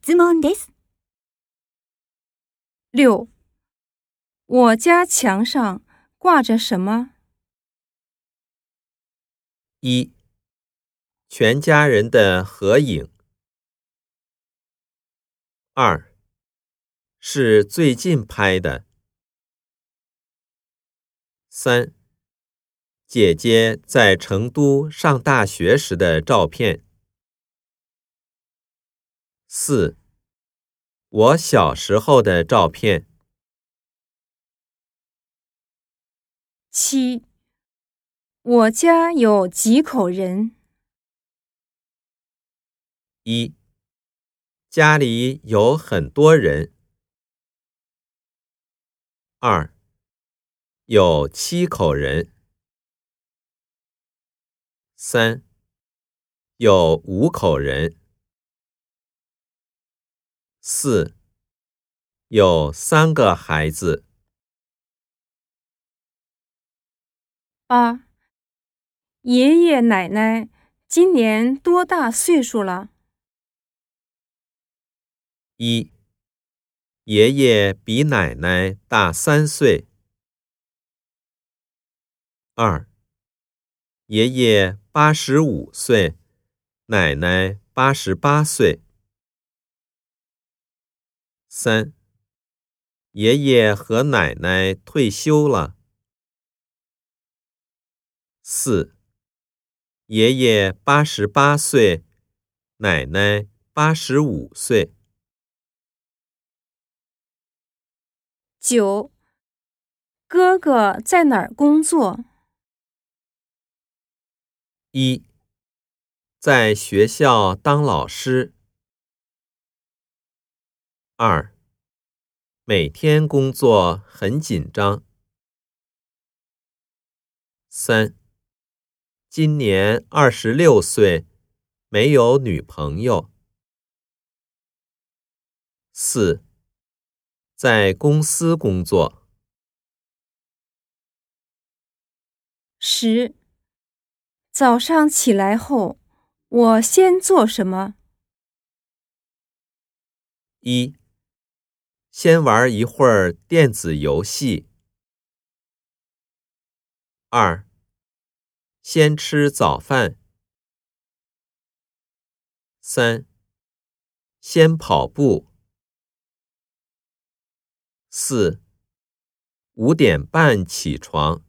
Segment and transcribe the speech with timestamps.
[0.00, 0.68] 質問です。
[2.92, 3.28] 六，
[4.46, 5.82] 我家墙上
[6.16, 7.10] 挂着什么？
[9.80, 10.12] 一，
[11.28, 13.10] 全家人的合影。
[15.74, 16.10] 二，
[17.20, 18.86] 是最近拍的。
[21.50, 21.92] 三，
[23.06, 26.87] 姐姐在成都上大学时的照片。
[29.50, 29.96] 四，
[31.08, 33.08] 我小时候的照片。
[36.70, 37.24] 七，
[38.42, 40.54] 我家有几口人？
[43.22, 43.54] 一，
[44.68, 46.74] 家里有很多人。
[49.38, 49.74] 二，
[50.84, 52.34] 有七口人。
[54.94, 55.42] 三，
[56.58, 57.94] 有五口人。
[60.70, 61.14] 四，
[62.28, 64.04] 有三个孩子。
[67.66, 68.04] 八，
[69.22, 70.50] 爷爷奶奶
[70.86, 72.90] 今年多大岁数了？
[75.56, 75.90] 一，
[77.04, 79.86] 爷爷比奶奶大三岁。
[82.56, 82.86] 二，
[84.08, 86.14] 爷爷八十五岁，
[86.88, 88.80] 奶奶八十八岁。
[91.60, 91.92] 三，
[93.14, 95.74] 爷爷和奶奶退休了。
[98.44, 98.94] 四，
[100.06, 102.04] 爷爷八十八岁，
[102.76, 104.92] 奶奶八十五岁。
[108.60, 109.10] 九，
[110.28, 112.20] 哥哥在哪儿工作？
[114.92, 115.24] 一，
[116.38, 118.54] 在学校当老师。
[121.20, 121.52] 二，
[122.64, 125.02] 每天工作很紧张。
[127.68, 128.14] 三，
[129.28, 131.26] 今年二十六岁，
[131.88, 133.28] 没有女朋友。
[135.92, 136.40] 四，
[137.56, 139.26] 在公司工作。
[142.78, 143.34] 十，
[144.52, 145.98] 早上起来后，
[146.46, 147.96] 我先做什么？
[150.60, 150.94] 一。
[152.10, 154.66] 先玩一会儿电子游戏。
[157.28, 157.66] 二，
[158.82, 160.18] 先吃早饭。
[162.80, 163.26] 三，
[164.40, 165.46] 先跑步。
[168.10, 168.60] 四，
[169.74, 171.44] 五点半起床。